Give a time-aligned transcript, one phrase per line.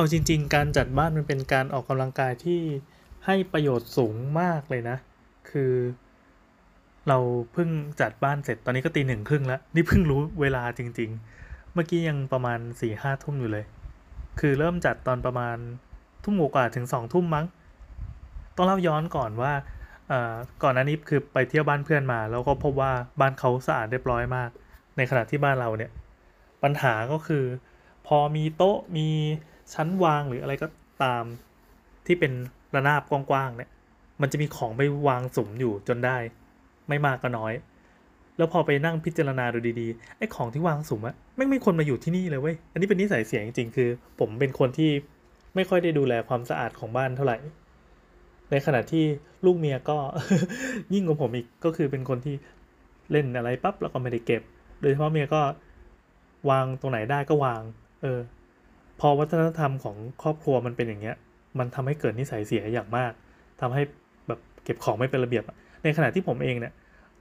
[0.00, 2.60] เอาจริง ๆ การจัดบ้านมันเป็นการออกกำลังกายที่
[3.26, 4.96] ให้ประโยชน์สูงมากเลยนะ
[5.50, 5.72] คือ
[7.08, 7.18] เรา
[7.52, 7.70] เพิ่ง
[8.00, 11.10] จัดบ้านเสร็จตอนนี้ก็ตีหนึ่งครึ่งแล้ว นี่เพิ่งรู้เวลาจริง
[11.42, 13.64] ๆ เมื่อกี้ยังประมาณสี่ห้าทุ่มอยู่เลย
[14.40, 15.56] คือเริ่มจัดตอนประมาณ
[16.24, 17.46] ทุ่มกว่าถึงสองทุ่มมั้ง
[18.56, 19.52] ต้องเล่าย้อนก่อนว่า
[20.08, 24.50] เอ่อก่อนหน้านี้คือไปเที่ยวบ้านเพื่อนมา แล้วก็พบว่าบ้านเขาสะอาดเรียบร้อยมาก
[24.96, 25.90] ในขณะที่บ้านเราเนี่ย
[26.62, 27.44] ปัญหาก็คือ
[28.06, 29.08] พอมีโต๊ะมี
[29.74, 30.68] ชั้นวางหรืออะไรก็
[31.02, 31.24] ตาม
[32.06, 32.32] ที่เป็น
[32.74, 33.70] ระนาบกว้างๆเนี่ย
[34.20, 36.16] มันจะมีของไปวางสมอยู่จนได้
[36.88, 37.52] ไม่มากก็น้อย
[38.36, 43.88] แล้วพอไปนั่งพิจารณาดูดีๆไอ้ของที่วางสมอะไม่ไม่ควรมาอยู่ที่นี่เลยเว้ยอันนี้เป็นนิสัยเสียจริงๆคือ
[44.20, 44.90] ผมเป็นคนที่
[45.54, 47.38] ไม่ค่อยได้ดูแลความสะอาดของบ้านเท่าไหร่
[48.50, 49.04] ในขณะที่
[49.44, 49.96] ลูกเมียก็
[50.94, 52.34] ยิ่งกว่าผมอีกก็คือเป็นคนที่
[53.12, 54.42] เล่นอะไรปั๊บแล้วก็ไม่ได้เก็บ
[54.80, 55.40] โดยเฉพาะเมียก็
[56.50, 57.60] วางตรงไหนได้ก็วาง
[58.02, 58.18] เออ
[59.00, 61.16] พอวัฒนธรรมของครอบครัวมันเป็นอย่างเงี้ย
[61.58, 63.12] มันทำให้เกิดนิสัยเสียอย่างมาก
[63.60, 63.82] ทำให้
[64.28, 65.44] แบบเก็บของไม่เป็นระเบียบ
[65.82, 66.72] ในขณะที่ผมเองเนี่ย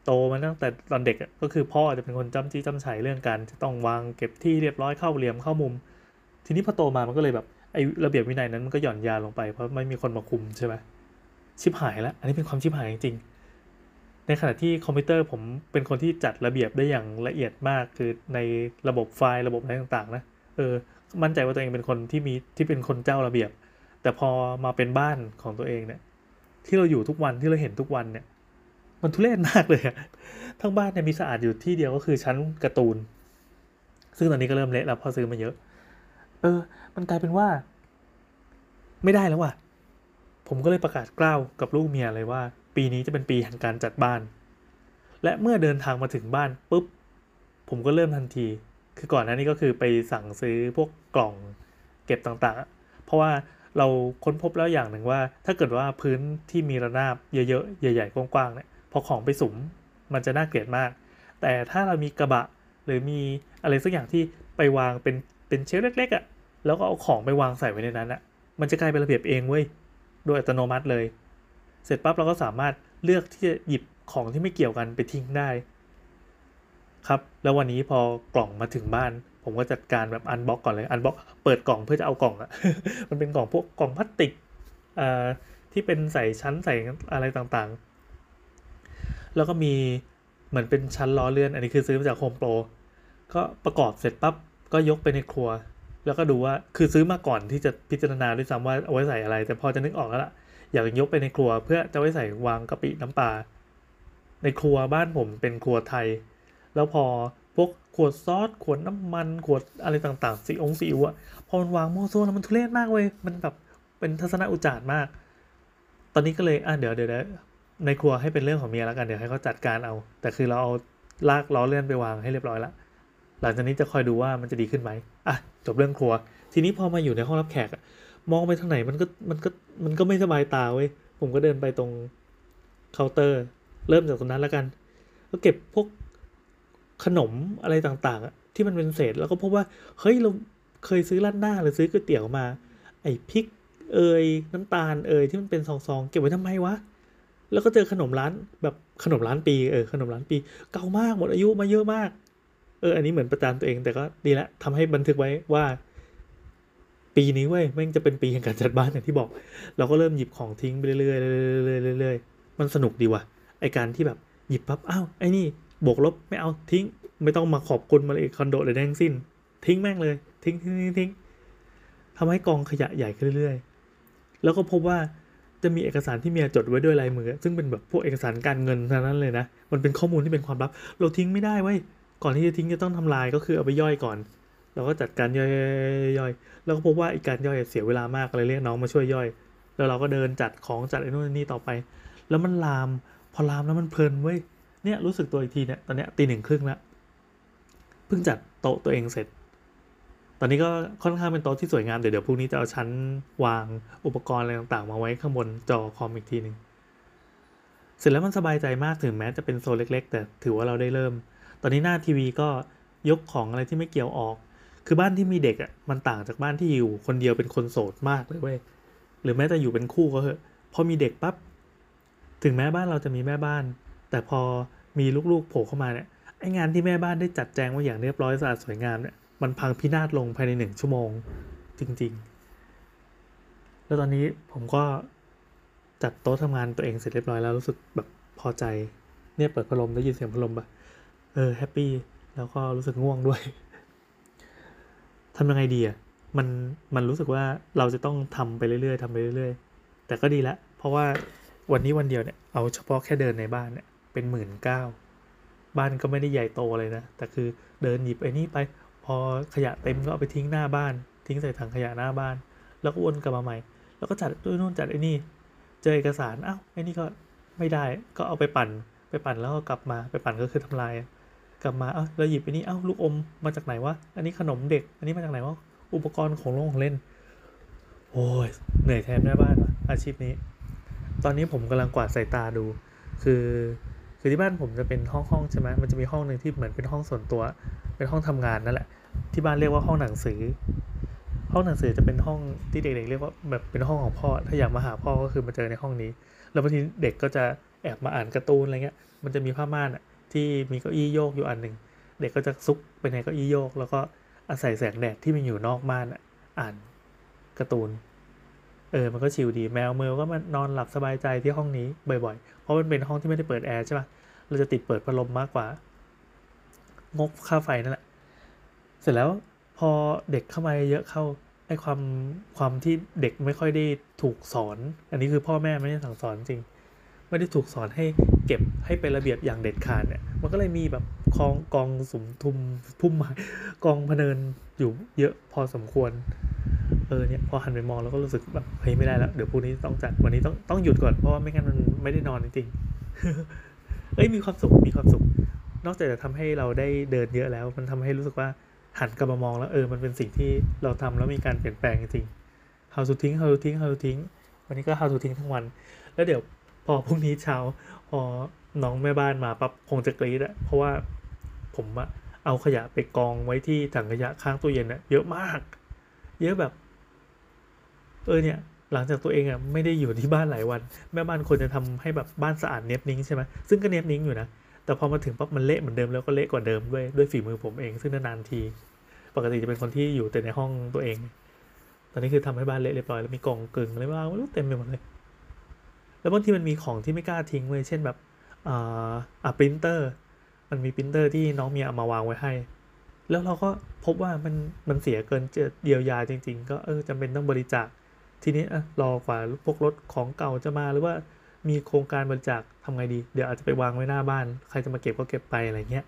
[0.05, 5.73] โตมาตั้งแต่ตอนเด็กก็คือพ่อจะเป็นคนจำจี้จำชัยเรื่องการจะต้องวางเก็บที่เรียบร้อยเข้าเหลี่ยมเข้ามุม
[6.45, 10.73] ทีนี้พอโตมามันก็เลยแบบไอ้ระเบียบวินัยนั้นมันก็หย่อนยานลงไปเพราะไม่มีคนมาคุมใช่ไหม
[11.61, 18.39] ชิบหายแล้ว อันนี้เป็นความชิบหายจริงๆในขณะที่คอมพิวเตอร์ผมเป็นคนที่จัดระเบียบได้อย่างละเอียดมากคือใน
[18.89, 20.23] ระบบไฟล์ระบบอะไรต่างๆนะ
[20.57, 20.73] เออ
[21.23, 23.49] มั่นใจว่าตัวเองเป็นคนที่มีที่เป็นคนเจ้าระเบียบ
[24.01, 24.29] แต่พอ
[24.63, 25.99] มาเป็นบ้านของตัวเองเนี่ย
[26.65, 28.25] ที่เราอยู่ทุกวันที่เราเห็นทุกวันเนี่ย
[29.01, 29.81] มันทุเรศมากเลย
[30.61, 32.97] ทั้งบ้านเนี่ยมีสะอาดอยู่ที่เดียวก็คือชั้นการ์ตูน
[34.17, 35.53] ซึ่งตอนนี้ก็เริ่มเละแล้วพอซื้อมาเยอะ
[36.41, 36.59] เออ
[36.95, 37.47] มันกลายเป็นว่า
[39.03, 39.51] ไม่ได้แล้วว่ะ
[40.47, 42.41] ผมก็เลยประกาศกล้าวกับลูกเมียเลยว่า
[42.75, 44.21] ปีนี้จะเป็นปีแห่งการจัดบ้าน
[45.23, 46.85] และเมื่อเดินทางมาถึงบ้านปุ๊บ
[47.69, 48.47] ผมก็เริ่มทันที
[48.97, 51.33] คือก่อนหน้านี้ก็คือไปสั่งซื้อพวกกล่อง
[52.05, 53.31] เก็บต่างๆ เพราะว่า
[53.77, 53.87] เรา
[54.23, 56.19] ค้นพบแล้วอย่างหนึ่งว่า ถ้าเกิดว่าพื้น
[56.49, 59.55] ที่มีระนาบเยอะๆ ใหญ่ ๆ กว้างๆเนี่ยพอของไปสุม
[60.13, 60.89] มันจะน่าเกลียดมาก
[61.41, 62.43] แต่ถ้าเรามีกระบะ
[62.85, 63.19] หรือมี
[63.63, 64.21] อะไรสักอย่างที่
[64.57, 65.15] ไปวางเป็น
[65.49, 66.23] เป็น shelf เล็กๆอะ่ะ
[66.65, 68.21] แล้วก็เอาของไปวางใส่ไว้ในนั้นอะ่ะ
[68.59, 69.63] มันจะกลายเป็นระเบียบเองเว้ย
[70.25, 71.05] โดยอัตโนมัติเลย
[71.85, 72.73] เสร็จปั๊บเราก็สามารถ
[73.03, 75.49] เลือกที่จะหยิบของที่ไม่เกี่ยวกันไปทิ้งได้
[77.07, 77.99] ครับ แล้ววันนี้พอ
[78.35, 79.11] กล่องมาถึงบ้าน
[79.43, 82.49] ผมก็จัดการแบบ unbox ก่อนเลย unbox เปิดกล่องเพื่อจะเอากล่องอะ
[83.09, 84.31] มันเป็นกล่องพวกกล่องพลาสติก
[84.99, 85.25] อ่อ
[85.73, 86.75] ที่เป็นใส่ชั้นใส่
[87.13, 89.73] อะไรต่างๆ แล้วก็มี
[90.49, 92.47] เหมือนเป็นชั้นล้อเลื่อน อันนี้คือซื้อมาจากโฮมโปร
[93.33, 94.35] ก็ประกอบเสร็จปั๊บ
[94.73, 95.49] ก็ยกไปในครัว
[96.05, 100.31] แล้วก็ดูว่าคือซื้อมาก่อนที่จะพิจารณาด้วยซ้ำว่าเอาไว้ใส่อะไร แต่พอจะนึกออกแล้วล่ะ
[100.73, 103.29] อยากยกไปในครัวเพื่อจะไว้ใส่วางกะปิน้ำปลา
[104.43, 106.07] ในครัวบ้านผมเป็นครัวไทย
[106.75, 107.03] แล้วพอ
[107.55, 111.13] พวกขวดซอสขวดน้ำมันขวดอะไรต่างๆสีองสีอิ๊วะ
[111.47, 113.55] พอมันวางโมั่วซั่วแล้วมันทุเรศมากเว้ยมันแบบ
[113.99, 115.07] เป็นทัศนอุจารมาก
[116.13, 117.09] ตอนนี้ก็เลยอะเดี๋ยวเดี๋ยว
[117.85, 120.71] ในครัวให้เป็นเรื่องของเมียแล้วกันเดี๋ยวให้เขาจัดการเอา แต่คือเราเอา
[121.29, 122.71] ลากล้อเลื่อนไปวางให้เรียบร้อยละ
[123.41, 124.91] หลังจากนี้จะคอยดูว่ามันจะดีขึ้นไหม
[125.27, 126.13] อะจบเรื่องครัว
[126.53, 127.69] ทีนี้พอมาอยู่ในห้องรับแขก
[128.31, 129.49] มองไปทางไหนมันก็มันก็
[129.85, 130.87] มันก็ไม่สบายตาเว้ย
[131.19, 131.91] ผมก็เดินไปตรง
[132.93, 133.41] เคาน์เตอร์
[133.89, 134.65] เริ่มจากตรงนั้นแล้วกัน
[135.29, 135.85] ก็เก็บพวก
[137.05, 137.31] ขนม
[137.63, 139.63] อะไรต่างๆ ที่มันเป็นเศษแล้วก็พบว่า
[139.99, 140.29] เฮ้ย เรา
[140.85, 142.45] เคยซื้อร้านหน้าหรือซื้อก๋วยเตี๋ยวมา
[143.03, 143.45] ไอ้พริก
[143.93, 146.73] เอยน้ำตาลเอยที่มันเป็นซองๆเก็บไว้ทำไมวะ
[147.51, 148.31] แล้วก็เจอขนมร้าน
[148.63, 150.37] แบบขนมร้านปีเออขนมร้านปี
[150.73, 152.09] เก่ามากหมดอายุมาเยอะมาก
[152.81, 155.65] เอออันนี้เหมือนประจานตัวเองแต่ก็ดีละทำให้บันทึกไว้ว่า
[157.15, 159.29] ปีนี้เว้ยแม่งจะเป็นปีแห่งการจัดบ้านอย่างที่บอก
[159.77, 163.21] เราก็เริ่มหยิบของทิ้งไปเรื่อยๆเรื่อยๆเรื่อยๆมันสนุกดีว่ะ
[163.59, 164.17] ไอการที่แบบ
[164.49, 165.45] หยิบปั๊บอ้าวไอ้นี่
[165.85, 166.85] บวกลบไม่เอาทิ้ง
[167.23, 169.13] ไม่ต้องมาขอบคุณมาเลยคอนโดเลยทั้งสิ้น
[169.65, 171.09] ทิ้งแม่งเลย ทิ้งทิ้งทิ้งทิ้ง
[172.17, 174.97] ทำให้กองขยะใหญ่ขึ้นเรื่อยๆ แล้วก็พบว่า
[175.63, 181.77] จะมีเอกสารที่เมียจดไว้ด้วยลายมือ ซึ่งเป็นแบบพวกเอกสารการเงินทั้งนั้นเลยนะ มันเป็นข้อมูลที่เป็นความลับ เราทิ้งไม่ได้เว้ย
[182.23, 184.17] ก่อนที่จะทิ้งจะต้องทำลายก็คือเอาไปย่อยก่อน
[184.75, 185.49] เราก็จัดการย่อย
[186.19, 186.31] ย่อย
[186.65, 189.27] แล้วก็พบว่าอีกการย่อยเสียเวลามากเลยเรียกน้องมาช่วยย่อย
[189.75, 191.69] แล้วเราก็เดินจัดของจัดไอ้นู่นนี่ต่อไป
[192.29, 192.89] แล้วมันลาม
[193.33, 194.37] พอลามแล้วมันเพลินเว้ย
[194.83, 196.79] เนี่ยรู้สึกตัวอีกทีเนี่ยตอนเนี้ยตีหนึ่งครึ่งแล้ว
[198.07, 199.27] เพิ่งจัดโต๊ะตัวเองเสร็จ
[200.39, 200.69] ตอนนี้ก็
[201.03, 202.87] ค่อนข้างเป็นโต๊ะที่สวยงามเดี๋ยวเดี๋ยวพรุ่งนี้จะเอาชั้น
[203.43, 203.65] วาง
[204.05, 206.55] อุปกรณ์อะไรต่างๆมาไว้ข้างบนจอคอมอีกทีหนึ่ง
[207.99, 211.13] เสร็จแล้วมันสบายใจมากถึงแม้จะเป็นโซนเล็ก ๆ แต่ถือว่าเราได้เริ่ม
[211.61, 212.49] ตอนนี้หน้าทีวีก็
[213.09, 214.35] ยกของอะไรที่ไม่เกี่ยวออก
[214.85, 218.57] คือบ้านที่มีเด็กอะมันต่างจากบ้านที่อยู่คนเดียวเป็นคนโสดมากเลยเว้ย
[219.23, 220.39] หรือแม้แต่อยู่เป็นคู่ก็เถอะ
[220.73, 221.35] พอมีเด็กปั๊บ
[222.43, 223.63] ถึงแม้บ้านเราจะมีแม่บ้าน
[224.09, 224.41] แต่พอ
[224.99, 226.07] มีลูกๆโผล่เข้ามาเนี่ย
[226.39, 231.09] ไองานที่แม่บ้านได้จัดแจงไว้อย่างเรียบร้อยสะอาดสวยงามเนี่ยมันพังพินาศลงภายในหนึ่งชั่วโมง
[231.79, 232.13] จริง
[232.99, 234.83] ๆ แล้วตอนนี้ผมก็
[236.03, 238.07] จัดโต๊ะทำงานตัวเองเสร็จเรียบร้อยแล้วรู้สึกแบบ
[238.39, 238.63] พอใจ
[239.37, 240.65] เนี่ยเปิดพัดลมได้ยินเสียงพัดลมปะ
[241.33, 241.91] เออ happy
[242.35, 243.41] แล้วก็รู้สึกง่วงด้วย
[245.37, 245.95] ทำยังไงดีอะ
[246.37, 246.47] มัน
[246.95, 247.43] มันรู้สึกว่า
[247.77, 251.05] เราจะต้องทำไปเรื่อยๆทำไปเรื่อย ๆ แต่ก็ดีละเพราะว่า
[251.71, 254.81] วันนี้วันเดียวเนี่ยเอาเฉพาะแค่เดินในบ้านเนี่ย เป็นหมื่นเก้า
[255.77, 257.47] บ้านก็ไม่ได้ใหญ่โตเลยนะ แต่คือ
[257.83, 258.57] เดินหยิบไอ้นี่ไป
[259.05, 259.15] พอ
[259.55, 260.93] ขยะเต็มก็เอาไปทิ้งหน้าบ้าน
[261.27, 262.35] ทิ้งใส่ถังขยะหน้าบ้าน
[262.81, 263.57] แล้วก็วนกลับมาใหม่
[263.97, 265.15] แล้วก็จัดด้วยนู่นจัดไอ้นี่
[265.83, 267.05] เจอเอกสารอ้าวไอ้นี่ก็
[267.57, 267.83] ไม่ได้
[268.17, 268.69] ก็เอาไปปั่น
[269.09, 270.93] ไปปั่นแล้วก็กลับมาไปปั่นก็คือทำลาย
[271.63, 273.15] กลับมาเอ้าแล้วหยิบไอ้นี่เอ้าลูกอม
[273.45, 275.55] มาจากไหนวะอันนี้ขนมเด็ก อันนี้มาจากไหนวะ
[275.95, 276.95] อุปกรณ์ของโรงของเล่น
[278.11, 278.47] โอ้ย
[278.83, 280.33] เหนื่อยแทนแม่บ้านวะอาชีพนี้
[281.23, 282.65] ตอนนี้ผมกำลังกวาดสายตาดู
[283.23, 283.43] คือ
[284.19, 287.41] คือที่บ้านผมจะเป็นห้องห้องใช่ไหมมันจะมีห้องหนึ่งที่เหมือนเป็นห้องส่วนตัว
[287.97, 288.87] เป็นห้องทำงานนั่นแหละ
[289.33, 290.39] ที่บ้านเรียกว่าห้องหนังสือ
[291.53, 292.39] ห้องหนังสือจะเป็นห้อง
[292.71, 296.11] ที่เด็กๆเรียกว่าแบบเป็นห้องของพ่อ ถ้าอยากมาหาพ่อก็คือมาเจอในห้องนี้
[296.51, 297.43] แล้วบางทีเด็กก็จะ
[297.83, 301.75] แอบมาอ่านการ์ตูนอะไรเงี้ย มันจะมีผ้าม่านอะที่มีเก้าอี้โยกอยู่อันหนึ่ง
[302.21, 303.99] เด็กก็จะซุกไปในเก้าอี้โยก แล้วก็
[304.49, 306.21] อาศัยแสงแดดที่มันอยู่นอกม่านอะ
[306.59, 306.73] อ่าน
[307.59, 307.89] การ์ตูน
[308.91, 311.87] เออมันก็ชิลดีแมวเมลก็มานอนหลับสบายใจที่ห้องนี้
[312.25, 314.05] บ่อยๆ เพราะมันเป็นห้องที่ไม่ได้เปิดแอร์ใช่ปะ
[314.47, 315.65] เราจะติดเปิดพัดลมมากกว่า
[317.17, 318.03] งบค่าไฟนั่นแหละ
[319.01, 319.29] เสร็จแล้ว
[319.77, 319.89] พอ
[320.31, 321.23] เด็กเข้ามาเยอะเข้า
[321.67, 321.99] ไอ้ความ
[322.57, 323.85] ความที่เด็กไม่ค่อยได้
[324.21, 324.77] ถูกสอน
[325.11, 326.61] อันนี้คือพ่อแม่ไม่ได้สั่งสอนจริง
[327.29, 328.05] ไม่ได้ถูกสอนให้
[328.45, 331.03] เก็บให้เป็นระเบียบอย่างเด็ดขาดเนี่ย มันก็เลยมีแบบ
[331.37, 332.57] กองกองสมทุม
[332.99, 333.29] พุ่มไม้
[333.85, 334.37] กองพเนิน
[334.79, 336.11] อยู่เยอะพอสมควร
[337.09, 345.23] เออเนี่ยพอหันไปมองแล้วก็รู้สึกแบบเฮ้ยไม่ได้แล้ว เดี๋ยวพรุ่งนี้ต้องจัดวันนี้ต้องต้องหยุดก่อนเพราะว่าไม่งั้นมันไม่ได้นอนจริงๆเอ้ยมีความสุขมีความสุข
[345.85, 348.47] นอกจากจะทำให้เราได้เดินเยอะแล้ว มันทำให้รู้สึกว่า
[348.99, 350.51] หันกลับมามองแล้วเออมันเป็นสิ่งที่
[350.83, 354.17] เราทำแล้วมีการเปลี่ยนแปลงจริงๆ how to ทิ้ง how to ทิ้ง how to ทิ้ง
[354.67, 355.63] วันนี้ก็ how to ทิ้งทั้งวัน
[356.15, 356.41] แล้วเดี๋ยว
[356.85, 357.57] พอพรุ่งนี้เช้า
[358.09, 358.19] พอ
[358.83, 360.91] น้องแม่บ้านมาปั๊บคงจะกรี๊ดอะเพราะว่า
[361.75, 362.07] ผมอะ
[362.45, 365.59] เอาขยะไปกองไว้ที่ถังขยะข้างตู้เย็นอะเยอะมาก
[366.41, 366.71] เยอะแบบ
[368.25, 368.57] เออเนี่ย
[368.93, 370.81] หลังจากตัวเองอะไม่ได้อยู่ที่บ้านหลายวัน
[371.13, 374.47] แม่บ้านควรจะทำให้แบบบ้านสะอาดเนียบนิ้งใช่ไหมซึ่งก็เนียบนิ้งอยู่นะ
[374.85, 378.61] แต่พอมาถึงปั๊บมันเละเหมือนเดิมแล้วก็เละกว่าเดิมด้วยด้วยฝีมือผมเองซึ่งนานๆที
[379.35, 381.17] ปกติจะเป็นคนที่อยู่แต่ในห้องตัวเอง
[382.11, 385.01] ตอนนี้คือทำให้บ้านเละเรียบร้อยแล้วมีกองกึ่งอะไรบ้างไม่รู้เต็มไปหมดเลย
[386.21, 388.17] แล้วบางทีมันมีของที่ไม่กล้าทิ้งเว้ยเช่นแบบ
[388.67, 389.11] อ่า
[389.45, 390.09] อะปรินเตอร์
[390.69, 392.53] มันมีปรินเตอร์ที่น้องเมียเอามาวางไว้ให้
[393.29, 393.69] แล้วเราก็
[394.05, 394.53] พบว่ามัน
[394.89, 397.87] มันเสียเกินจะเยียวยาจริง ๆ ก็เออจำเป็นต้องบริจาค
[398.43, 398.65] ทีนี้
[399.01, 401.15] รอกว่าพวกรถของเก่าจะมาหรือว่า
[401.69, 406.05] มีโครงการบริจาคทำไงดี เดี๋ยวอาจจะไปวางไว้หน้าบ้าน ใครจะมาเก็บก็เก็บไปอะไรเงี้ย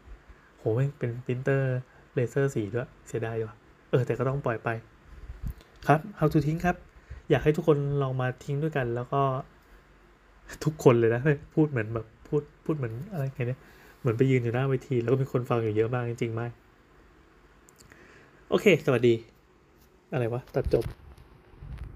[0.57, 0.63] โห
[0.99, 1.79] เป็นปรินเตอร์
[2.13, 3.55] เลเซอร์สีด้วย เสียดายว่ะ
[3.91, 4.69] เออ แต่ก็ต้องปล่อยไป
[5.87, 6.75] ครับ how to ทิ้งครับ
[7.29, 9.21] อยากให้ทุกคนลองมาทิ้งด้วยกัน แล้วก็
[10.65, 11.21] ทุกคนเลยนะ
[11.55, 13.59] พูดเหมือนแบบพูดพูดเหมือนอะไรไงเนี่ย
[13.99, 16.41] เหมือนไปยืนอยู่หน้าเวที แล้วก็มีคนฟังอยู่เยอะมากจริงๆไหม
[18.49, 19.15] โอเค สวัสดี
[20.13, 20.85] อะไรวะ ตัดจบ